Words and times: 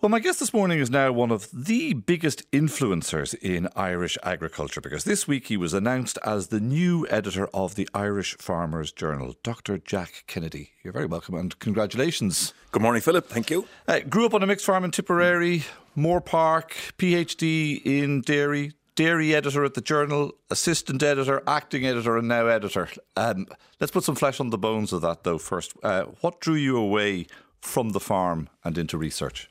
Well, 0.00 0.08
my 0.08 0.20
guest 0.20 0.40
this 0.40 0.54
morning 0.54 0.78
is 0.78 0.88
now 0.88 1.12
one 1.12 1.30
of 1.30 1.50
the 1.52 1.92
biggest 1.92 2.50
influencers 2.52 3.34
in 3.34 3.68
Irish 3.76 4.16
agriculture 4.22 4.80
because 4.80 5.04
this 5.04 5.28
week 5.28 5.48
he 5.48 5.58
was 5.58 5.74
announced 5.74 6.18
as 6.24 6.46
the 6.46 6.58
new 6.58 7.06
editor 7.10 7.48
of 7.52 7.74
the 7.74 7.86
Irish 7.92 8.34
Farmers 8.38 8.92
Journal, 8.92 9.34
Dr. 9.42 9.76
Jack 9.76 10.24
Kennedy. 10.26 10.70
You're 10.82 10.94
very 10.94 11.04
welcome 11.04 11.34
and 11.34 11.58
congratulations. 11.58 12.54
Good 12.72 12.80
morning, 12.80 13.02
Philip. 13.02 13.28
Thank 13.28 13.50
you. 13.50 13.66
Uh, 13.86 14.00
grew 14.00 14.24
up 14.24 14.32
on 14.32 14.42
a 14.42 14.46
mixed 14.46 14.64
farm 14.64 14.84
in 14.84 14.90
Tipperary, 14.90 15.64
Moorepark, 15.94 16.70
PhD 16.96 17.82
in 17.84 18.22
dairy, 18.22 18.72
dairy 18.94 19.34
editor 19.34 19.66
at 19.66 19.74
the 19.74 19.82
Journal, 19.82 20.32
assistant 20.48 21.02
editor, 21.02 21.42
acting 21.46 21.84
editor, 21.84 22.16
and 22.16 22.26
now 22.26 22.46
editor. 22.46 22.88
Um, 23.18 23.48
let's 23.80 23.90
put 23.90 24.04
some 24.04 24.14
flesh 24.14 24.40
on 24.40 24.48
the 24.48 24.56
bones 24.56 24.94
of 24.94 25.02
that, 25.02 25.24
though, 25.24 25.36
first. 25.36 25.74
Uh, 25.82 26.04
what 26.22 26.40
drew 26.40 26.54
you 26.54 26.78
away 26.78 27.26
from 27.60 27.90
the 27.90 28.00
farm 28.00 28.48
and 28.64 28.78
into 28.78 28.96
research? 28.96 29.50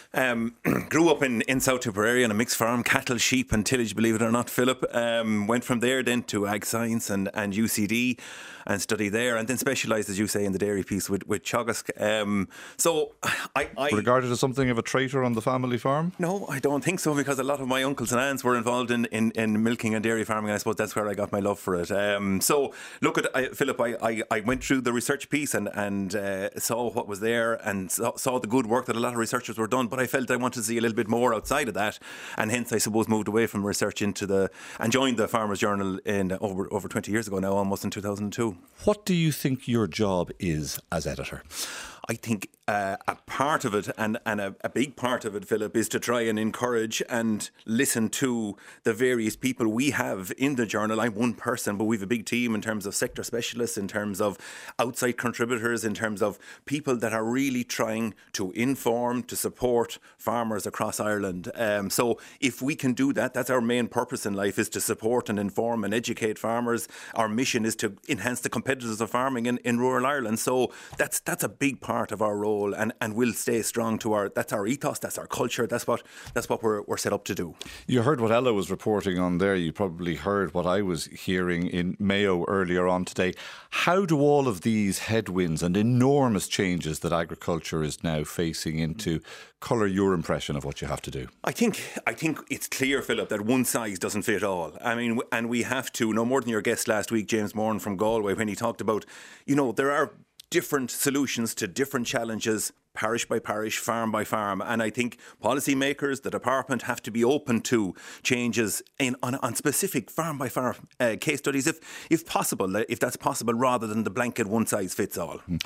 Um, 0.13 0.55
grew 0.89 1.09
up 1.09 1.23
in, 1.23 1.41
in 1.43 1.61
South 1.61 1.81
Tipperary 1.81 2.23
on 2.23 2.31
a 2.31 2.33
mixed 2.33 2.57
farm, 2.57 2.83
cattle, 2.83 3.17
sheep, 3.17 3.53
and 3.53 3.65
tillage, 3.65 3.95
believe 3.95 4.15
it 4.15 4.21
or 4.21 4.31
not, 4.31 4.49
Philip. 4.49 4.83
Um, 4.93 5.47
went 5.47 5.63
from 5.63 5.79
there 5.79 6.03
then 6.03 6.23
to 6.23 6.47
Ag 6.47 6.65
Science 6.65 7.09
and, 7.09 7.29
and 7.33 7.53
UCD 7.53 8.19
and 8.65 8.81
studied 8.81 9.09
there, 9.09 9.37
and 9.37 9.47
then 9.47 9.57
specialised, 9.57 10.09
as 10.09 10.19
you 10.19 10.27
say, 10.27 10.45
in 10.45 10.51
the 10.51 10.59
dairy 10.59 10.83
piece 10.83 11.09
with, 11.09 11.25
with 11.27 11.43
Teagasc. 11.43 11.99
Um, 12.01 12.47
so 12.77 13.13
I, 13.55 13.69
I. 13.77 13.89
Regarded 13.89 14.31
as 14.31 14.39
something 14.39 14.69
of 14.69 14.77
a 14.77 14.81
traitor 14.81 15.23
on 15.23 15.33
the 15.33 15.41
family 15.41 15.77
farm? 15.77 16.13
No, 16.19 16.45
I 16.47 16.59
don't 16.59 16.83
think 16.83 16.99
so, 16.99 17.15
because 17.15 17.39
a 17.39 17.43
lot 17.43 17.59
of 17.59 17.67
my 17.67 17.83
uncles 17.83 18.11
and 18.11 18.21
aunts 18.21 18.43
were 18.43 18.55
involved 18.55 18.91
in, 18.91 19.05
in, 19.05 19.31
in 19.31 19.63
milking 19.63 19.95
and 19.95 20.03
dairy 20.03 20.23
farming, 20.23 20.49
and 20.49 20.55
I 20.55 20.57
suppose 20.57 20.75
that's 20.75 20.95
where 20.95 21.07
I 21.07 21.13
got 21.13 21.31
my 21.31 21.39
love 21.39 21.59
for 21.59 21.75
it. 21.75 21.91
Um, 21.91 22.41
so, 22.41 22.73
look 23.01 23.17
at 23.17 23.35
I, 23.35 23.47
Philip, 23.49 23.79
I, 23.79 23.95
I, 24.01 24.21
I, 24.29 24.39
went 24.41 24.63
through 24.63 24.81
the 24.81 24.93
research 24.93 25.29
piece 25.29 25.53
and, 25.53 25.69
and 25.73 26.15
uh, 26.15 26.59
saw 26.59 26.91
what 26.91 27.07
was 27.07 27.19
there 27.19 27.53
and 27.67 27.91
saw, 27.91 28.15
saw 28.15 28.39
the 28.39 28.47
good 28.47 28.67
work 28.67 28.85
that 28.85 28.95
a 28.95 28.99
lot 28.99 29.13
of 29.13 29.19
researchers 29.19 29.57
were 29.57 29.67
done, 29.67 29.87
but 29.87 30.00
I 30.01 30.07
felt 30.07 30.29
I 30.31 30.35
wanted 30.35 30.59
to 30.59 30.65
see 30.65 30.77
a 30.77 30.81
little 30.81 30.95
bit 30.95 31.07
more 31.07 31.33
outside 31.33 31.67
of 31.67 31.73
that, 31.75 31.99
and 32.37 32.51
hence 32.51 32.73
I 32.73 32.79
suppose 32.79 33.07
moved 33.07 33.27
away 33.27 33.47
from 33.47 33.65
research 33.65 34.01
into 34.01 34.25
the 34.25 34.49
and 34.79 34.91
joined 34.91 35.17
the 35.17 35.27
Farmers 35.27 35.59
Journal 35.59 35.99
in 36.05 36.33
over 36.41 36.67
over 36.71 36.87
20 36.87 37.11
years 37.11 37.27
ago 37.27 37.39
now, 37.39 37.53
almost 37.53 37.83
in 37.83 37.91
2002. 37.91 38.57
What 38.83 39.05
do 39.05 39.13
you 39.13 39.31
think 39.31 39.67
your 39.67 39.87
job 39.87 40.31
is 40.39 40.79
as 40.91 41.07
editor? 41.07 41.43
I 42.09 42.15
think 42.15 42.49
uh, 42.71 42.97
a 43.07 43.15
part 43.25 43.65
of 43.65 43.73
it, 43.73 43.89
and, 43.97 44.17
and 44.25 44.39
a, 44.39 44.55
a, 44.61 44.69
big 44.69 44.95
part 44.95 45.25
of 45.25 45.35
it, 45.35 45.45
Philip, 45.45 45.75
is 45.75 45.89
to 45.89 45.99
try 45.99 46.21
and 46.21 46.37
encourage 46.37 47.01
and 47.09 47.49
listen 47.65 48.09
to 48.09 48.55
the 48.83 48.93
various 48.93 49.35
people 49.35 49.67
we 49.67 49.91
have 49.91 50.31
in 50.37 50.55
the 50.55 50.65
journal. 50.65 51.01
I'm 51.01 51.15
one 51.15 51.33
person, 51.33 51.77
but 51.77 51.85
we 51.85 51.95
have 51.97 52.03
a 52.03 52.07
big 52.07 52.25
team 52.25 52.55
in 52.55 52.61
terms 52.61 52.85
of 52.85 52.95
sector 52.95 53.23
specialists, 53.23 53.77
in 53.77 53.87
terms 53.87 54.21
of 54.21 54.37
outside 54.79 55.17
contributors, 55.17 55.83
in 55.83 55.93
terms 55.93 56.21
of 56.21 56.37
people 56.65 56.95
that 56.97 57.13
are 57.13 57.23
really 57.23 57.63
trying 57.63 58.13
to 58.33 58.51
inform, 58.51 59.23
to 59.23 59.35
support 59.35 59.97
farmers 60.17 60.65
across 60.65 60.99
Ireland. 60.99 61.51
Um, 61.55 61.89
so 61.89 62.19
if 62.39 62.61
we 62.61 62.75
can 62.75 62.93
do 62.93 63.11
that, 63.13 63.33
that's 63.33 63.49
our 63.49 63.61
main 63.61 63.87
purpose 63.87 64.25
in 64.25 64.33
life, 64.33 64.57
is 64.59 64.69
to 64.69 64.81
support 64.81 65.29
and 65.29 65.39
inform 65.39 65.83
and 65.83 65.93
educate 65.93 66.37
farmers. 66.37 66.87
Our 67.15 67.27
mission 67.27 67.65
is 67.65 67.75
to 67.77 67.97
enhance 68.07 68.41
the 68.41 68.49
competitiveness 68.49 69.01
of 69.01 69.09
farming 69.09 69.45
in, 69.45 69.57
in 69.59 69.79
rural 69.79 70.05
Ireland. 70.05 70.39
So 70.39 70.71
that's 70.97 71.19
that's 71.19 71.43
a 71.43 71.49
big 71.49 71.81
part 71.81 72.11
part 72.11 72.11
of 72.11 72.21
our 72.21 72.37
role 72.37 72.60
and, 72.67 72.93
and 73.01 73.15
we'll 73.15 73.33
stay 73.33 73.61
strong 73.61 73.97
to 73.99 74.13
our 74.13 74.29
that's 74.29 74.53
our 74.53 74.67
ethos, 74.67 74.99
that's 74.99 75.17
our 75.17 75.27
culture, 75.27 75.67
that's 75.67 75.87
what 75.87 76.03
that's 76.33 76.49
what 76.49 76.63
we're, 76.63 76.81
we're 76.83 76.97
set 76.97 77.13
up 77.13 77.23
to 77.25 77.35
do. 77.35 77.55
You 77.87 78.01
heard 78.01 78.21
what 78.21 78.31
Ella 78.31 78.53
was 78.53 78.69
reporting 78.71 79.19
on 79.19 79.37
there. 79.37 79.55
You 79.55 79.71
probably 79.71 80.15
heard 80.15 80.53
what 80.53 80.65
I 80.65 80.81
was 80.81 81.05
hearing 81.05 81.67
in 81.67 81.97
Mayo 81.99 82.45
earlier 82.45 82.87
on 82.87 83.05
today. 83.05 83.33
How 83.71 84.05
do 84.05 84.19
all 84.19 84.47
of 84.47 84.61
these 84.61 84.99
headwinds 84.99 85.63
and 85.63 85.75
enormous 85.75 86.47
changes 86.47 86.99
that 86.99 87.13
agriculture 87.13 87.83
is 87.83 88.03
now 88.03 88.23
facing 88.23 88.79
into 88.79 89.21
colour 89.59 89.87
your 89.87 90.13
impression 90.13 90.55
of 90.55 90.65
what 90.65 90.81
you 90.81 90.87
have 90.87 91.01
to 91.01 91.11
do? 91.11 91.27
I 91.43 91.51
think 91.51 91.81
I 92.05 92.13
think 92.13 92.39
it's 92.49 92.67
clear, 92.67 93.01
Philip, 93.01 93.29
that 93.29 93.41
one 93.41 93.65
size 93.65 93.99
doesn't 93.99 94.23
fit 94.23 94.43
all. 94.43 94.73
I 94.81 94.95
mean, 94.95 95.19
and 95.31 95.49
we 95.49 95.63
have 95.63 95.91
to 95.93 96.13
no 96.13 96.25
more 96.25 96.41
than 96.41 96.49
your 96.49 96.61
guest 96.61 96.87
last 96.87 97.11
week, 97.11 97.27
James 97.27 97.55
Moran 97.55 97.79
from 97.79 97.95
Galway, 97.97 98.33
when 98.33 98.47
he 98.47 98.55
talked 98.55 98.81
about, 98.81 99.05
you 99.45 99.55
know, 99.55 99.71
there 99.71 99.91
are 99.91 100.13
different 100.51 100.91
solutions 100.91 101.55
to 101.55 101.67
different 101.67 102.05
challenges 102.05 102.71
parish 102.93 103.25
by 103.25 103.39
parish, 103.39 103.77
farm 103.77 104.11
by 104.11 104.23
farm. 104.23 104.61
And 104.61 104.81
I 104.83 104.89
think 104.89 105.17
policymakers, 105.43 106.21
the 106.21 106.29
department, 106.29 106.83
have 106.83 107.01
to 107.03 107.11
be 107.11 107.23
open 107.23 107.61
to 107.61 107.95
changes 108.23 108.81
in, 108.99 109.15
on, 109.23 109.35
on 109.35 109.55
specific 109.55 110.09
farm 110.09 110.37
by 110.37 110.49
farm 110.49 110.75
uh, 110.99 111.15
case 111.19 111.39
studies, 111.39 111.67
if 111.67 111.79
if 112.09 112.25
possible, 112.25 112.75
if 112.75 112.99
that's 112.99 113.17
possible, 113.17 113.53
rather 113.53 113.87
than 113.87 114.03
the 114.03 114.09
blanket 114.09 114.47
one 114.47 114.65
size 114.65 114.93
fits 114.93 115.17
all. 115.17 115.37
Hmm. 115.39 115.57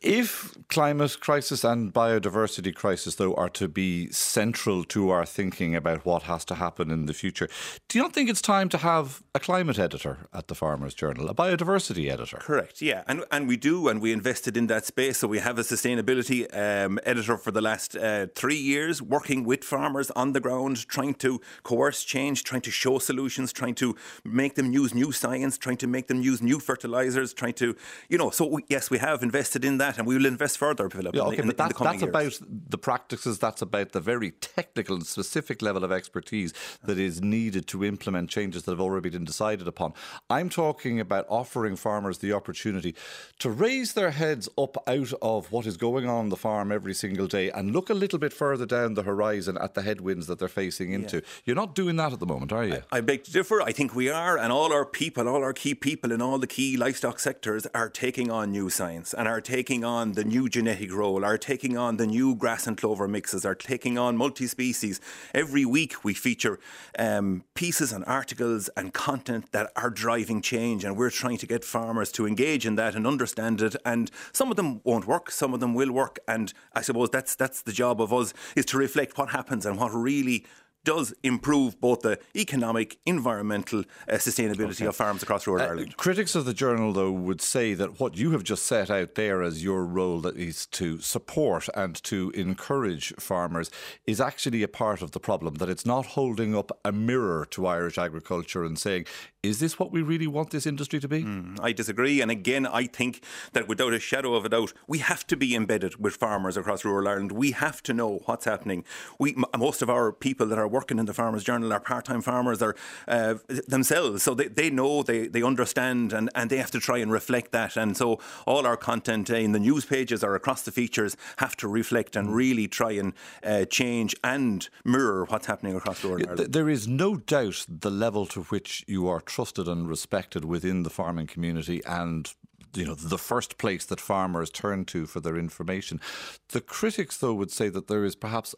If 0.00 0.56
climate 0.68 1.18
crisis 1.20 1.64
and 1.64 1.92
biodiversity 1.92 2.74
crisis, 2.74 3.16
though, 3.16 3.34
are 3.34 3.48
to 3.50 3.68
be 3.68 4.10
central 4.10 4.84
to 4.84 5.10
our 5.10 5.26
thinking 5.26 5.74
about 5.74 6.04
what 6.04 6.22
has 6.24 6.44
to 6.46 6.54
happen 6.54 6.90
in 6.90 7.06
the 7.06 7.14
future, 7.14 7.48
do 7.88 7.98
you 7.98 8.04
not 8.04 8.12
think 8.12 8.30
it's 8.30 8.42
time 8.42 8.68
to 8.70 8.78
have 8.78 9.22
a 9.34 9.40
climate 9.40 9.78
editor 9.78 10.28
at 10.32 10.48
the 10.48 10.54
Farmers 10.54 10.94
Journal, 10.94 11.28
a 11.28 11.34
biodiversity 11.34 12.10
editor? 12.10 12.38
Correct. 12.38 12.80
Yeah, 12.80 13.02
and 13.06 13.24
and 13.30 13.48
we 13.48 13.56
do, 13.56 13.88
and 13.88 14.00
we 14.00 14.12
invested 14.12 14.56
in 14.56 14.68
that 14.68 14.84
space. 14.84 15.18
So 15.18 15.26
we 15.28 15.40
have 15.40 15.58
a 15.58 15.62
sustainability. 15.62 16.46
Uh, 16.52 16.67
um, 16.68 16.98
editor 17.04 17.36
for 17.36 17.50
the 17.50 17.60
last 17.60 17.96
uh, 17.96 18.26
three 18.34 18.56
years, 18.56 19.00
working 19.00 19.44
with 19.44 19.64
farmers 19.64 20.10
on 20.12 20.32
the 20.32 20.40
ground, 20.40 20.76
trying 20.88 21.14
to 21.14 21.40
coerce 21.62 22.04
change, 22.04 22.44
trying 22.44 22.62
to 22.62 22.70
show 22.70 22.98
solutions, 22.98 23.52
trying 23.52 23.74
to 23.76 23.96
make 24.24 24.54
them 24.54 24.72
use 24.72 24.94
new 24.94 25.10
science, 25.12 25.58
trying 25.58 25.76
to 25.78 25.86
make 25.86 26.06
them 26.08 26.20
use 26.22 26.40
new 26.42 26.58
fertilizers, 26.58 27.32
trying 27.32 27.54
to, 27.54 27.76
you 28.08 28.18
know, 28.18 28.30
so 28.30 28.46
we, 28.46 28.64
yes, 28.68 28.90
we 28.90 28.98
have 28.98 29.22
invested 29.22 29.64
in 29.64 29.78
that 29.78 29.98
and 29.98 30.06
we 30.06 30.14
will 30.16 30.26
invest 30.26 30.58
further, 30.58 30.88
Philip. 30.90 31.14
Yeah, 31.14 31.22
okay, 31.22 31.38
in, 31.38 31.46
but 31.46 31.56
that, 31.56 31.76
that's 31.78 32.02
years. 32.02 32.08
about 32.08 32.70
the 32.70 32.78
practices, 32.78 33.38
that's 33.38 33.62
about 33.62 33.92
the 33.92 34.00
very 34.00 34.32
technical 34.32 34.96
and 34.96 35.06
specific 35.06 35.62
level 35.62 35.84
of 35.84 35.92
expertise 35.92 36.52
that 36.84 36.98
is 36.98 37.22
needed 37.22 37.66
to 37.68 37.84
implement 37.84 38.30
changes 38.30 38.64
that 38.64 38.72
have 38.72 38.80
already 38.80 39.10
been 39.10 39.24
decided 39.24 39.66
upon. 39.66 39.92
I'm 40.28 40.48
talking 40.48 41.00
about 41.00 41.26
offering 41.28 41.76
farmers 41.76 42.18
the 42.18 42.32
opportunity 42.32 42.94
to 43.38 43.50
raise 43.50 43.94
their 43.94 44.10
heads 44.10 44.48
up 44.58 44.76
out 44.86 45.12
of 45.22 45.50
what 45.52 45.66
is 45.66 45.76
going 45.76 46.08
on 46.08 46.18
on 46.18 46.30
the 46.30 46.36
farm 46.36 46.57
every 46.72 46.94
single 46.94 47.26
day 47.26 47.50
and 47.50 47.72
look 47.72 47.90
a 47.90 47.94
little 47.94 48.18
bit 48.18 48.32
further 48.32 48.66
down 48.66 48.94
the 48.94 49.02
horizon 49.02 49.56
at 49.58 49.74
the 49.74 49.82
headwinds 49.82 50.26
that 50.26 50.38
they're 50.38 50.48
facing 50.48 50.92
into. 50.92 51.16
Yeah. 51.16 51.22
You're 51.44 51.56
not 51.56 51.74
doing 51.74 51.96
that 51.96 52.12
at 52.12 52.20
the 52.20 52.26
moment, 52.26 52.52
are 52.52 52.64
you? 52.64 52.82
I, 52.92 52.98
I 52.98 53.00
beg 53.00 53.24
to 53.24 53.32
differ. 53.32 53.62
I 53.62 53.72
think 53.72 53.94
we 53.94 54.08
are, 54.08 54.36
and 54.36 54.52
all 54.52 54.72
our 54.72 54.84
people, 54.84 55.28
all 55.28 55.42
our 55.42 55.52
key 55.52 55.74
people 55.74 56.12
in 56.12 56.20
all 56.20 56.38
the 56.38 56.46
key 56.46 56.76
livestock 56.76 57.20
sectors 57.20 57.66
are 57.74 57.88
taking 57.88 58.30
on 58.30 58.50
new 58.50 58.68
science 58.70 59.14
and 59.14 59.28
are 59.28 59.40
taking 59.40 59.84
on 59.84 60.12
the 60.12 60.24
new 60.24 60.48
genetic 60.48 60.92
role, 60.92 61.24
are 61.24 61.38
taking 61.38 61.76
on 61.76 61.96
the 61.96 62.06
new 62.06 62.34
grass 62.34 62.66
and 62.66 62.76
clover 62.76 63.08
mixes, 63.08 63.44
are 63.44 63.54
taking 63.54 63.96
on 63.98 64.16
multi 64.16 64.46
species. 64.46 65.00
Every 65.34 65.64
week 65.64 66.04
we 66.04 66.14
feature 66.14 66.58
um, 66.98 67.44
pieces 67.54 67.92
and 67.92 68.04
articles 68.06 68.68
and 68.76 68.92
content 68.92 69.52
that 69.52 69.70
are 69.76 69.90
driving 69.90 70.42
change, 70.42 70.84
and 70.84 70.96
we're 70.96 71.10
trying 71.10 71.38
to 71.38 71.46
get 71.46 71.64
farmers 71.64 72.10
to 72.12 72.26
engage 72.26 72.66
in 72.66 72.74
that 72.76 72.94
and 72.94 73.06
understand 73.06 73.60
it. 73.62 73.76
And 73.84 74.10
some 74.32 74.50
of 74.50 74.56
them 74.56 74.80
won't 74.84 75.06
work, 75.06 75.30
some 75.30 75.54
of 75.54 75.60
them 75.60 75.74
will 75.74 75.92
work, 75.92 76.18
and 76.26 76.47
I 76.72 76.82
suppose 76.82 77.10
that's 77.10 77.34
that's 77.34 77.62
the 77.62 77.72
job 77.72 78.00
of 78.00 78.12
us 78.12 78.34
is 78.56 78.64
to 78.66 78.78
reflect 78.78 79.16
what 79.18 79.30
happens 79.30 79.66
and 79.66 79.78
what 79.78 79.92
really 79.92 80.44
does 80.84 81.14
improve 81.22 81.80
both 81.80 82.00
the 82.00 82.18
economic, 82.34 82.98
environmental 83.04 83.80
uh, 84.08 84.14
sustainability 84.14 84.76
okay. 84.76 84.86
of 84.86 84.96
farms 84.96 85.22
across 85.22 85.46
rural 85.46 85.62
uh, 85.62 85.68
Ireland. 85.68 85.96
Critics 85.96 86.34
of 86.34 86.44
the 86.44 86.54
journal, 86.54 86.92
though, 86.92 87.12
would 87.12 87.40
say 87.40 87.74
that 87.74 88.00
what 88.00 88.16
you 88.16 88.30
have 88.32 88.44
just 88.44 88.64
set 88.64 88.90
out 88.90 89.14
there 89.14 89.42
as 89.42 89.62
your 89.62 89.84
role 89.84 90.20
that 90.20 90.36
is 90.36 90.66
to 90.66 90.98
support 91.00 91.68
and 91.74 92.02
to 92.04 92.30
encourage 92.34 93.14
farmers 93.18 93.70
is 94.06 94.20
actually 94.20 94.62
a 94.62 94.68
part 94.68 95.02
of 95.02 95.12
the 95.12 95.20
problem, 95.20 95.54
that 95.56 95.68
it's 95.68 95.86
not 95.86 96.06
holding 96.06 96.56
up 96.56 96.70
a 96.84 96.92
mirror 96.92 97.46
to 97.50 97.66
Irish 97.66 97.98
agriculture 97.98 98.64
and 98.64 98.78
saying, 98.78 99.06
is 99.42 99.60
this 99.60 99.78
what 99.78 99.92
we 99.92 100.02
really 100.02 100.26
want 100.26 100.50
this 100.50 100.66
industry 100.66 101.00
to 101.00 101.08
be? 101.08 101.22
Mm, 101.22 101.60
I 101.62 101.72
disagree. 101.72 102.20
And 102.20 102.30
again, 102.30 102.66
I 102.66 102.86
think 102.86 103.22
that 103.52 103.68
without 103.68 103.92
a 103.92 104.00
shadow 104.00 104.34
of 104.34 104.44
a 104.44 104.48
doubt, 104.48 104.72
we 104.86 104.98
have 104.98 105.26
to 105.28 105.36
be 105.36 105.54
embedded 105.54 106.02
with 106.02 106.16
farmers 106.16 106.56
across 106.56 106.84
rural 106.84 107.06
Ireland. 107.06 107.32
We 107.32 107.52
have 107.52 107.82
to 107.84 107.94
know 107.94 108.20
what's 108.26 108.44
happening. 108.44 108.84
We, 109.18 109.36
most 109.56 109.80
of 109.80 109.88
our 109.88 110.12
people 110.12 110.46
that 110.48 110.58
are 110.58 110.67
working 110.68 110.98
in 110.98 111.06
the 111.06 111.14
Farmers 111.14 111.44
Journal 111.44 111.72
are 111.72 111.80
part 111.80 112.04
time 112.04 112.22
farmers 112.22 112.62
are, 112.62 112.76
uh, 113.06 113.34
themselves. 113.66 114.22
So 114.22 114.34
they, 114.34 114.48
they 114.48 114.70
know, 114.70 115.02
they, 115.02 115.26
they 115.26 115.42
understand, 115.42 116.12
and, 116.12 116.30
and 116.34 116.50
they 116.50 116.58
have 116.58 116.70
to 116.72 116.80
try 116.80 116.98
and 116.98 117.10
reflect 117.10 117.52
that. 117.52 117.76
And 117.76 117.96
so 117.96 118.20
all 118.46 118.66
our 118.66 118.76
content 118.76 119.30
in 119.30 119.52
the 119.52 119.60
news 119.60 119.84
pages 119.84 120.22
or 120.22 120.34
across 120.34 120.62
the 120.62 120.72
features 120.72 121.16
have 121.38 121.56
to 121.56 121.68
reflect 121.68 122.16
and 122.16 122.34
really 122.34 122.68
try 122.68 122.92
and 122.92 123.12
uh, 123.42 123.64
change 123.64 124.14
and 124.22 124.68
mirror 124.84 125.24
what's 125.24 125.46
happening 125.46 125.76
across 125.76 126.04
rural 126.04 126.28
Ireland. 126.28 126.52
There 126.52 126.68
is 126.68 126.86
no 126.86 127.16
doubt 127.16 127.66
the 127.68 127.90
level 127.90 128.26
to 128.26 128.42
which 128.44 128.84
you 128.86 129.08
are 129.08 129.20
trusted 129.20 129.68
and 129.68 129.88
respected 129.88 130.44
within 130.44 130.82
the 130.82 130.90
farming 130.90 131.26
community 131.26 131.82
and 131.84 132.32
you 132.74 132.84
know 132.84 132.94
the 132.94 133.18
first 133.18 133.58
place 133.58 133.84
that 133.86 134.00
farmers 134.00 134.50
turn 134.50 134.84
to 134.86 135.06
for 135.06 135.20
their 135.20 135.36
information. 135.36 136.00
The 136.48 136.60
critics 136.60 137.16
though 137.16 137.34
would 137.34 137.50
say 137.50 137.68
that 137.70 137.88
there 137.88 138.04
is 138.04 138.14
perhaps 138.14 138.54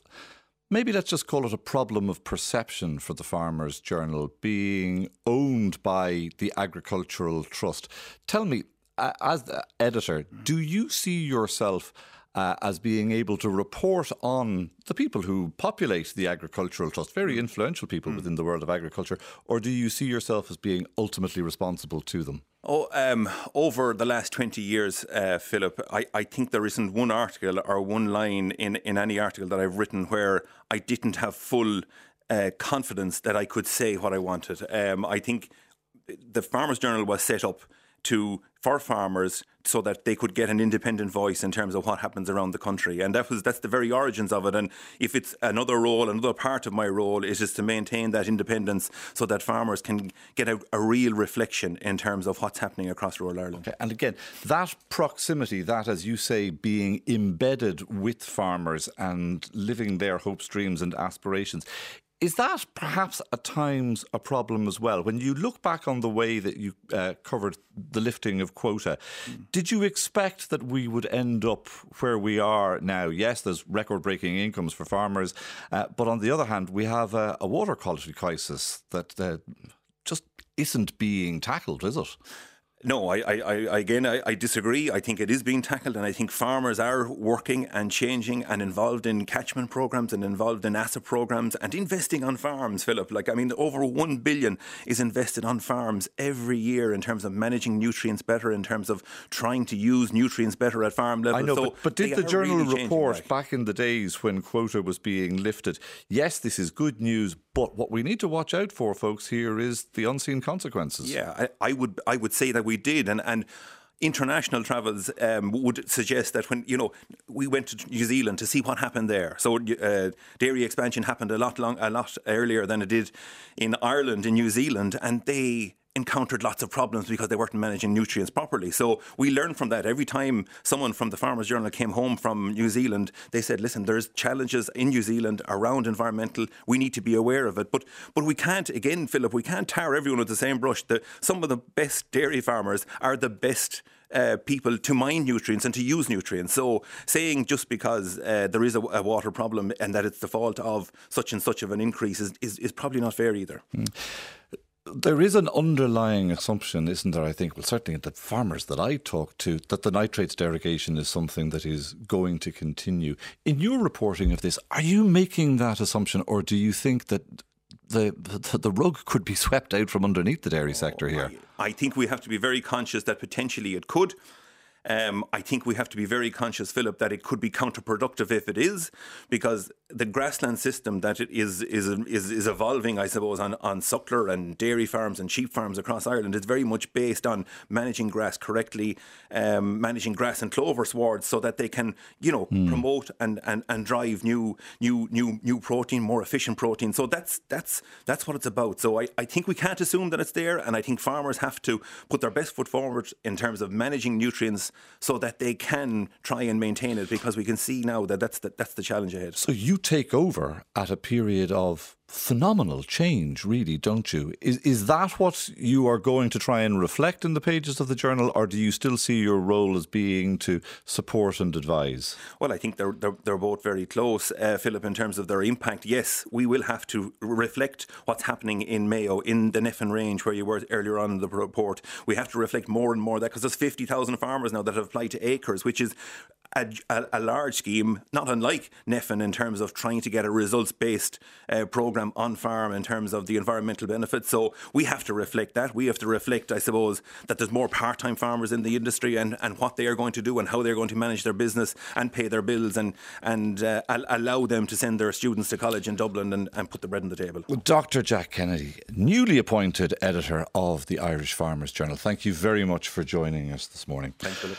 maybe 0.70 0.92
let's 0.92 1.10
just 1.10 1.26
call 1.26 1.44
it 1.44 1.52
a 1.52 1.58
problem 1.58 2.08
of 2.08 2.24
perception 2.24 2.98
for 2.98 3.14
the 3.14 3.24
Farmers 3.24 3.80
Journal 3.80 4.32
being 4.40 5.08
owned 5.26 5.82
by 5.82 6.30
the 6.38 6.52
Agricultural 6.56 7.44
Trust. 7.44 7.88
Tell 8.26 8.44
me 8.44 8.62
as 9.20 9.44
the 9.44 9.64
editor, 9.78 10.26
do 10.44 10.58
you 10.58 10.88
see 10.88 11.24
yourself 11.24 11.92
uh, 12.34 12.54
as 12.62 12.78
being 12.78 13.10
able 13.10 13.36
to 13.36 13.48
report 13.48 14.12
on 14.22 14.70
the 14.86 14.94
people 14.94 15.22
who 15.22 15.52
populate 15.56 16.14
the 16.14 16.26
agricultural 16.26 16.90
trust, 16.90 17.14
very 17.14 17.34
Hmm. 17.34 17.40
influential 17.40 17.88
people 17.88 18.12
within 18.12 18.36
the 18.36 18.44
world 18.44 18.62
of 18.62 18.70
agriculture, 18.70 19.18
or 19.44 19.60
do 19.60 19.70
you 19.70 19.88
see 19.88 20.06
yourself 20.06 20.50
as 20.50 20.56
being 20.56 20.86
ultimately 20.96 21.42
responsible 21.42 22.00
to 22.02 22.22
them? 22.22 22.42
Oh, 22.62 22.88
um, 22.92 23.28
over 23.54 23.94
the 23.94 24.04
last 24.04 24.32
20 24.32 24.60
years, 24.60 25.04
uh, 25.06 25.38
Philip, 25.38 25.80
I, 25.90 26.06
I 26.12 26.24
think 26.24 26.50
there 26.50 26.66
isn't 26.66 26.92
one 26.92 27.10
article 27.10 27.58
or 27.64 27.80
one 27.80 28.12
line 28.12 28.50
in, 28.52 28.76
in 28.76 28.98
any 28.98 29.18
article 29.18 29.48
that 29.48 29.58
I've 29.58 29.78
written 29.78 30.04
where 30.06 30.42
I 30.70 30.78
didn't 30.78 31.16
have 31.16 31.34
full 31.34 31.80
uh, 32.28 32.50
confidence 32.58 33.20
that 33.20 33.34
I 33.34 33.46
could 33.46 33.66
say 33.66 33.96
what 33.96 34.12
I 34.12 34.18
wanted. 34.18 34.62
Um, 34.70 35.04
I 35.06 35.18
think 35.20 35.50
the 36.06 36.42
Farmers 36.42 36.78
Journal 36.78 37.04
was 37.04 37.22
set 37.22 37.44
up 37.44 37.60
to 38.04 38.42
for 38.60 38.78
farmers 38.78 39.42
so 39.64 39.80
that 39.82 40.04
they 40.04 40.14
could 40.14 40.34
get 40.34 40.48
an 40.48 40.60
independent 40.60 41.10
voice 41.10 41.42
in 41.44 41.52
terms 41.52 41.74
of 41.74 41.86
what 41.86 42.00
happens 42.00 42.30
around 42.30 42.52
the 42.52 42.58
country. 42.58 43.00
And 43.00 43.14
that 43.14 43.28
was 43.30 43.42
that's 43.42 43.58
the 43.58 43.68
very 43.68 43.90
origins 43.90 44.32
of 44.32 44.46
it. 44.46 44.54
And 44.54 44.70
if 44.98 45.14
it's 45.14 45.34
another 45.42 45.78
role 45.78 46.08
another 46.08 46.32
part 46.32 46.66
of 46.66 46.72
my 46.72 46.86
role 46.86 47.24
is 47.24 47.38
just 47.38 47.56
to 47.56 47.62
maintain 47.62 48.10
that 48.12 48.28
independence 48.28 48.90
so 49.14 49.26
that 49.26 49.42
farmers 49.42 49.82
can 49.82 50.12
get 50.34 50.48
a, 50.48 50.60
a 50.72 50.80
real 50.80 51.12
reflection 51.12 51.78
in 51.82 51.98
terms 51.98 52.26
of 52.26 52.40
what's 52.42 52.58
happening 52.58 52.90
across 52.90 53.20
rural 53.20 53.38
Ireland. 53.38 53.68
Okay, 53.68 53.76
and 53.80 53.90
again, 53.90 54.14
that 54.44 54.74
proximity, 54.88 55.62
that, 55.62 55.88
as 55.88 56.06
you 56.06 56.16
say, 56.16 56.50
being 56.50 57.02
embedded 57.06 57.90
with 57.94 58.22
farmers 58.22 58.88
and 58.98 59.48
living 59.54 59.98
their 59.98 60.18
hopes, 60.18 60.48
dreams, 60.48 60.82
and 60.82 60.94
aspirations, 60.94 61.64
is 62.20 62.34
that 62.34 62.66
perhaps 62.74 63.22
at 63.32 63.44
times 63.44 64.04
a 64.12 64.18
problem 64.18 64.68
as 64.68 64.78
well? 64.78 65.02
When 65.02 65.20
you 65.20 65.32
look 65.32 65.62
back 65.62 65.88
on 65.88 66.00
the 66.00 66.08
way 66.08 66.38
that 66.38 66.58
you 66.58 66.74
uh, 66.92 67.14
covered 67.22 67.56
the 67.74 68.00
lifting 68.00 68.40
of 68.42 68.54
quota, 68.54 68.98
did 69.52 69.70
you 69.70 69.82
expect 69.82 70.50
that 70.50 70.62
we 70.62 70.86
would 70.86 71.06
end 71.06 71.44
up 71.44 71.68
where 72.00 72.18
we 72.18 72.38
are 72.38 72.78
now? 72.80 73.08
Yes, 73.08 73.40
there's 73.40 73.66
record 73.66 74.02
breaking 74.02 74.36
incomes 74.36 74.74
for 74.74 74.84
farmers, 74.84 75.32
uh, 75.72 75.86
but 75.96 76.08
on 76.08 76.18
the 76.18 76.30
other 76.30 76.44
hand, 76.44 76.68
we 76.68 76.84
have 76.84 77.14
a, 77.14 77.38
a 77.40 77.46
water 77.46 77.74
quality 77.74 78.12
crisis 78.12 78.82
that 78.90 79.18
uh, 79.18 79.38
just 80.04 80.24
isn't 80.58 80.98
being 80.98 81.40
tackled, 81.40 81.82
is 81.84 81.96
it? 81.96 82.16
No, 82.82 83.10
I, 83.10 83.18
I, 83.18 83.34
I 83.34 83.78
again, 83.80 84.06
I, 84.06 84.22
I 84.24 84.34
disagree. 84.34 84.90
I 84.90 85.00
think 85.00 85.20
it 85.20 85.30
is 85.30 85.42
being 85.42 85.60
tackled, 85.60 85.96
and 85.96 86.06
I 86.06 86.12
think 86.12 86.30
farmers 86.30 86.80
are 86.80 87.12
working 87.12 87.66
and 87.66 87.90
changing 87.90 88.42
and 88.44 88.62
involved 88.62 89.04
in 89.04 89.26
catchment 89.26 89.70
programs 89.70 90.14
and 90.14 90.24
involved 90.24 90.64
in 90.64 90.72
ASSAP 90.72 91.04
programs 91.04 91.54
and 91.56 91.74
investing 91.74 92.24
on 92.24 92.38
farms. 92.38 92.82
Philip, 92.82 93.12
like 93.12 93.28
I 93.28 93.34
mean, 93.34 93.52
over 93.58 93.84
one 93.84 94.18
billion 94.18 94.56
is 94.86 94.98
invested 94.98 95.44
on 95.44 95.60
farms 95.60 96.08
every 96.16 96.56
year 96.56 96.94
in 96.94 97.02
terms 97.02 97.26
of 97.26 97.32
managing 97.32 97.78
nutrients 97.78 98.22
better, 98.22 98.50
in 98.50 98.62
terms 98.62 98.88
of 98.88 99.02
trying 99.28 99.66
to 99.66 99.76
use 99.76 100.10
nutrients 100.10 100.56
better 100.56 100.82
at 100.82 100.94
farm 100.94 101.22
level. 101.22 101.38
I 101.38 101.42
know, 101.42 101.56
So 101.56 101.64
but, 101.64 101.74
but 101.82 101.96
did 101.96 102.16
the 102.16 102.22
journal 102.22 102.56
really 102.64 102.84
report 102.84 103.16
back. 103.16 103.28
back 103.28 103.52
in 103.52 103.66
the 103.66 103.74
days 103.74 104.22
when 104.22 104.40
quota 104.40 104.80
was 104.80 104.98
being 104.98 105.36
lifted? 105.36 105.78
Yes, 106.08 106.38
this 106.38 106.58
is 106.58 106.70
good 106.70 106.98
news, 106.98 107.34
but 107.54 107.76
what 107.76 107.90
we 107.90 108.02
need 108.02 108.20
to 108.20 108.28
watch 108.28 108.54
out 108.54 108.72
for, 108.72 108.94
folks, 108.94 109.28
here 109.28 109.58
is 109.58 109.84
the 109.94 110.04
unseen 110.04 110.40
consequences. 110.40 111.12
Yeah, 111.12 111.48
I, 111.60 111.70
I 111.70 111.72
would 111.72 112.00
I 112.06 112.16
would 112.16 112.32
say 112.32 112.52
that 112.52 112.64
we 112.64 112.76
did, 112.76 113.08
and 113.08 113.20
and 113.24 113.44
international 114.00 114.64
travels 114.64 115.10
um, 115.20 115.50
would 115.50 115.88
suggest 115.90 116.32
that 116.32 116.48
when 116.48 116.64
you 116.66 116.76
know 116.76 116.92
we 117.28 117.46
went 117.46 117.66
to 117.68 117.90
New 117.90 118.04
Zealand 118.04 118.38
to 118.38 118.46
see 118.46 118.60
what 118.60 118.78
happened 118.78 119.10
there. 119.10 119.36
So 119.38 119.56
uh, 119.56 120.10
dairy 120.38 120.64
expansion 120.64 121.02
happened 121.04 121.30
a 121.30 121.38
lot 121.38 121.58
long 121.58 121.76
a 121.80 121.90
lot 121.90 122.16
earlier 122.26 122.66
than 122.66 122.82
it 122.82 122.88
did 122.88 123.10
in 123.56 123.76
Ireland 123.82 124.26
in 124.26 124.34
New 124.34 124.50
Zealand, 124.50 124.98
and 125.02 125.24
they 125.26 125.74
encountered 126.00 126.42
lots 126.42 126.62
of 126.62 126.68
problems 126.70 127.08
because 127.08 127.28
they 127.28 127.36
weren't 127.36 127.54
managing 127.54 127.92
nutrients 127.94 128.30
properly. 128.30 128.70
So 128.70 129.00
we 129.16 129.30
learned 129.30 129.56
from 129.58 129.68
that. 129.70 129.86
Every 129.94 130.06
time 130.18 130.36
someone 130.62 130.92
from 130.92 131.10
the 131.10 131.16
Farmers 131.24 131.48
Journal 131.48 131.70
came 131.70 131.92
home 132.00 132.16
from 132.16 132.36
New 132.60 132.68
Zealand, 132.78 133.12
they 133.34 133.42
said, 133.42 133.60
"Listen, 133.60 133.84
there's 133.84 134.08
challenges 134.24 134.64
in 134.74 134.88
New 134.94 135.02
Zealand 135.02 135.38
around 135.56 135.86
environmental. 135.86 136.46
We 136.66 136.78
need 136.78 136.94
to 136.94 137.02
be 137.10 137.14
aware 137.14 137.46
of 137.46 137.58
it." 137.58 137.70
But 137.74 137.84
but 138.16 138.24
we 138.24 138.34
can't 138.34 138.68
again, 138.80 139.06
Philip. 139.06 139.32
We 139.34 139.42
can't 139.52 139.68
tar 139.68 139.94
everyone 139.94 140.20
with 140.20 140.28
the 140.28 140.42
same 140.46 140.58
brush. 140.58 140.82
The, 140.90 141.02
some 141.20 141.42
of 141.42 141.48
the 141.48 141.60
best 141.80 142.10
dairy 142.10 142.40
farmers 142.40 142.86
are 143.00 143.16
the 143.16 143.30
best. 143.30 143.82
Uh, 144.12 144.36
people 144.44 144.76
to 144.76 144.92
mine 144.92 145.24
nutrients 145.24 145.64
and 145.64 145.72
to 145.72 145.84
use 145.96 146.06
nutrients. 146.16 146.52
So 146.52 146.82
saying 147.06 147.44
just 147.52 147.68
because 147.68 148.18
uh, 148.18 148.48
there 148.52 148.64
is 148.64 148.74
a, 148.74 148.80
a 148.80 149.02
water 149.02 149.30
problem 149.30 149.72
and 149.78 149.94
that 149.94 150.04
it's 150.04 150.18
the 150.18 150.26
fault 150.26 150.58
of 150.58 150.90
such 151.08 151.32
and 151.32 151.40
such 151.40 151.62
of 151.62 151.70
an 151.70 151.80
increase 151.80 152.18
is, 152.18 152.32
is, 152.40 152.58
is 152.58 152.72
probably 152.72 153.00
not 153.00 153.14
fair 153.14 153.36
either. 153.36 153.62
There 154.86 155.20
is 155.20 155.34
an 155.34 155.48
underlying 155.54 156.30
assumption, 156.30 156.88
isn't 156.88 157.10
there? 157.10 157.24
I 157.24 157.32
think, 157.32 157.56
well, 157.56 157.64
certainly 157.64 158.00
the 158.00 158.12
farmers 158.12 158.64
that 158.66 158.80
I 158.80 158.96
talk 158.96 159.36
to, 159.38 159.58
that 159.68 159.82
the 159.82 159.90
nitrates 159.90 160.34
derogation 160.34 160.96
is 160.96 161.08
something 161.08 161.50
that 161.50 161.66
is 161.66 161.92
going 161.92 162.38
to 162.40 162.50
continue. 162.50 163.16
In 163.44 163.60
your 163.60 163.82
reporting 163.82 164.32
of 164.32 164.40
this, 164.40 164.58
are 164.70 164.80
you 164.80 165.04
making 165.04 165.58
that 165.58 165.80
assumption, 165.80 166.22
or 166.26 166.42
do 166.42 166.56
you 166.56 166.72
think 166.72 167.06
that 167.06 167.42
the 167.88 168.14
the, 168.16 168.58
the 168.58 168.70
rug 168.70 169.04
could 169.04 169.24
be 169.24 169.34
swept 169.46 169.74
out 169.74 169.90
from 169.90 170.04
underneath 170.04 170.42
the 170.42 170.50
dairy 170.50 170.74
sector 170.74 171.06
oh, 171.06 171.10
here? 171.10 171.32
I 171.58 171.72
think 171.72 171.94
we 171.94 172.06
have 172.06 172.22
to 172.22 172.30
be 172.30 172.38
very 172.38 172.62
conscious 172.62 173.04
that 173.04 173.20
potentially 173.20 173.74
it 173.74 173.86
could. 173.86 174.14
Um, 174.88 175.24
I 175.32 175.42
think 175.42 175.66
we 175.66 175.74
have 175.74 175.90
to 175.90 175.96
be 175.96 176.06
very 176.06 176.30
conscious, 176.30 176.72
Philip, 176.72 176.98
that 176.98 177.12
it 177.12 177.22
could 177.22 177.38
be 177.38 177.50
counterproductive 177.50 178.30
if 178.30 178.48
it 178.48 178.56
is, 178.56 178.90
because 179.28 179.70
the 179.88 180.06
grassland 180.06 180.58
system 180.58 181.00
that 181.00 181.20
it 181.20 181.30
is 181.30 181.62
is 181.62 181.88
is, 181.88 182.30
is 182.30 182.46
evolving, 182.46 182.98
I 182.98 183.06
suppose, 183.06 183.40
on, 183.40 183.56
on 183.60 183.80
suckler 183.80 184.32
and 184.32 184.56
dairy 184.56 184.86
farms 184.86 185.20
and 185.20 185.30
sheep 185.30 185.52
farms 185.52 185.76
across 185.76 186.06
Ireland 186.06 186.34
is 186.34 186.46
very 186.46 186.64
much 186.64 186.92
based 186.94 187.26
on 187.26 187.44
managing 187.68 188.08
grass 188.08 188.38
correctly, 188.38 188.96
um, 189.30 189.80
managing 189.80 190.14
grass 190.14 190.40
and 190.40 190.50
clover 190.50 190.86
swards, 190.86 191.26
so 191.26 191.40
that 191.40 191.58
they 191.58 191.68
can, 191.68 191.94
you 192.20 192.32
know, 192.32 192.46
promote 192.46 193.10
and, 193.20 193.40
and, 193.44 193.64
and 193.68 193.84
drive 193.84 194.24
new 194.24 194.56
new 194.80 195.08
new 195.10 195.40
new 195.42 195.60
protein, 195.60 196.02
more 196.02 196.22
efficient 196.22 196.56
protein. 196.56 196.94
So 196.94 197.06
that's 197.06 197.40
that's 197.48 197.82
that's 198.06 198.26
what 198.26 198.34
it's 198.34 198.46
about. 198.46 198.80
So 198.80 198.98
I, 198.98 199.08
I 199.18 199.26
think 199.26 199.46
we 199.46 199.54
can't 199.54 199.80
assume 199.80 200.08
that 200.10 200.20
it's 200.20 200.32
there, 200.32 200.56
and 200.56 200.74
I 200.74 200.80
think 200.82 201.00
farmers 201.00 201.38
have 201.38 201.60
to 201.62 201.82
put 202.08 202.22
their 202.22 202.30
best 202.30 202.54
foot 202.54 202.68
forward 202.68 203.08
in 203.24 203.36
terms 203.36 203.60
of 203.60 203.70
managing 203.70 204.16
nutrients 204.16 204.69
so 205.00 205.18
that 205.18 205.38
they 205.38 205.54
can 205.54 206.08
try 206.22 206.42
and 206.42 206.60
maintain 206.60 206.98
it 206.98 207.08
because 207.08 207.36
we 207.36 207.44
can 207.44 207.56
see 207.56 207.82
now 207.82 208.06
that 208.06 208.20
that's 208.20 208.38
the, 208.40 208.52
that's 208.56 208.74
the 208.74 208.82
challenge 208.82 209.14
ahead. 209.14 209.36
So 209.36 209.52
you 209.52 209.76
take 209.76 210.12
over 210.14 210.64
at 210.76 210.90
a 210.90 210.96
period 210.96 211.50
of 211.50 211.96
phenomenal 212.10 212.82
change, 212.82 213.44
really, 213.44 213.78
don't 213.78 214.12
you? 214.12 214.34
Is 214.40 214.58
is 214.58 214.86
that 214.86 215.12
what 215.20 215.48
you 215.56 215.86
are 215.86 215.98
going 215.98 216.28
to 216.30 216.38
try 216.38 216.62
and 216.62 216.80
reflect 216.80 217.24
in 217.24 217.34
the 217.34 217.40
pages 217.40 217.80
of 217.80 217.86
the 217.86 217.94
journal, 217.94 218.32
or 218.34 218.46
do 218.46 218.58
you 218.58 218.72
still 218.72 218.96
see 218.96 219.20
your 219.20 219.38
role 219.38 219.76
as 219.76 219.86
being 219.86 220.36
to 220.38 220.60
support 220.84 221.38
and 221.40 221.54
advise? 221.54 222.16
Well, 222.40 222.52
I 222.52 222.58
think 222.58 222.76
they're 222.76 222.92
they're, 222.92 223.16
they're 223.24 223.38
both 223.38 223.62
very 223.62 223.86
close, 223.86 224.32
uh, 224.32 224.58
Philip, 224.58 224.84
in 224.84 224.94
terms 224.94 225.18
of 225.18 225.28
their 225.28 225.42
impact. 225.42 225.86
Yes, 225.86 226.26
we 226.32 226.46
will 226.46 226.62
have 226.62 226.86
to 226.88 227.14
reflect 227.20 227.86
what's 228.06 228.24
happening 228.24 228.60
in 228.60 228.88
Mayo, 228.88 229.20
in 229.20 229.52
the 229.52 229.60
Nephin 229.60 229.92
range, 229.92 230.24
where 230.24 230.34
you 230.34 230.44
were 230.44 230.62
earlier 230.70 230.98
on 230.98 231.12
in 231.12 231.18
the 231.20 231.28
report. 231.28 231.80
We 232.06 232.16
have 232.16 232.30
to 232.32 232.38
reflect 232.38 232.68
more 232.68 232.92
and 232.92 233.00
more 233.00 233.20
that 233.20 233.30
because 233.30 233.42
there's 233.42 233.54
50,000 233.54 234.16
farmers 234.16 234.52
now 234.52 234.62
that 234.62 234.74
have 234.74 234.86
applied 234.86 235.12
to 235.12 235.24
ACRES, 235.24 235.64
which 235.64 235.80
is 235.80 235.94
a, 236.56 236.68
a, 236.88 237.06
a 237.14 237.20
large 237.20 237.54
scheme, 237.56 238.02
not 238.12 238.28
unlike 238.28 238.70
Nephin 238.86 239.20
in 239.20 239.32
terms 239.32 239.60
of 239.60 239.72
trying 239.72 240.00
to 240.00 240.10
get 240.10 240.24
a 240.24 240.30
results 240.30 240.72
based 240.72 241.18
uh, 241.48 241.64
programme 241.66 242.12
on 242.16 242.36
farm 242.36 242.72
in 242.72 242.82
terms 242.82 243.12
of 243.12 243.26
the 243.26 243.36
environmental 243.36 243.86
benefits. 243.86 244.28
So 244.28 244.54
we 244.72 244.84
have 244.84 245.04
to 245.04 245.14
reflect 245.14 245.54
that. 245.54 245.74
We 245.74 245.86
have 245.86 245.98
to 245.98 246.06
reflect, 246.06 246.50
I 246.50 246.58
suppose, 246.58 247.02
that 247.26 247.38
there's 247.38 247.52
more 247.52 247.68
part 247.68 247.98
time 247.98 248.16
farmers 248.16 248.52
in 248.52 248.62
the 248.62 248.76
industry 248.76 249.16
and, 249.16 249.36
and 249.40 249.58
what 249.58 249.76
they 249.76 249.86
are 249.86 249.94
going 249.94 250.12
to 250.12 250.22
do 250.22 250.38
and 250.38 250.48
how 250.48 250.62
they're 250.62 250.74
going 250.74 250.88
to 250.88 250.96
manage 250.96 251.22
their 251.22 251.32
business 251.32 251.74
and 251.94 252.12
pay 252.12 252.28
their 252.28 252.42
bills 252.42 252.76
and, 252.76 252.94
and 253.22 253.62
uh, 253.62 253.82
al- 253.88 254.04
allow 254.08 254.46
them 254.46 254.66
to 254.66 254.76
send 254.76 254.98
their 254.98 255.12
students 255.12 255.50
to 255.50 255.56
college 255.56 255.86
in 255.86 255.96
Dublin 255.96 256.32
and, 256.32 256.48
and 256.52 256.70
put 256.70 256.80
the 256.80 256.88
bread 256.88 257.02
on 257.02 257.08
the 257.08 257.16
table. 257.16 257.42
Dr. 257.64 258.02
Jack 258.02 258.30
Kennedy, 258.30 258.74
newly 258.94 259.38
appointed 259.38 259.94
editor 260.02 260.46
of 260.54 260.86
the 260.86 260.98
Irish 260.98 261.34
Farmers 261.34 261.72
Journal, 261.72 261.96
thank 261.96 262.24
you 262.24 262.32
very 262.32 262.64
much 262.64 262.88
for 262.88 263.04
joining 263.04 263.52
us 263.52 263.66
this 263.66 263.86
morning. 263.86 264.14
Thanks, 264.18 264.38
Philip. 264.38 264.58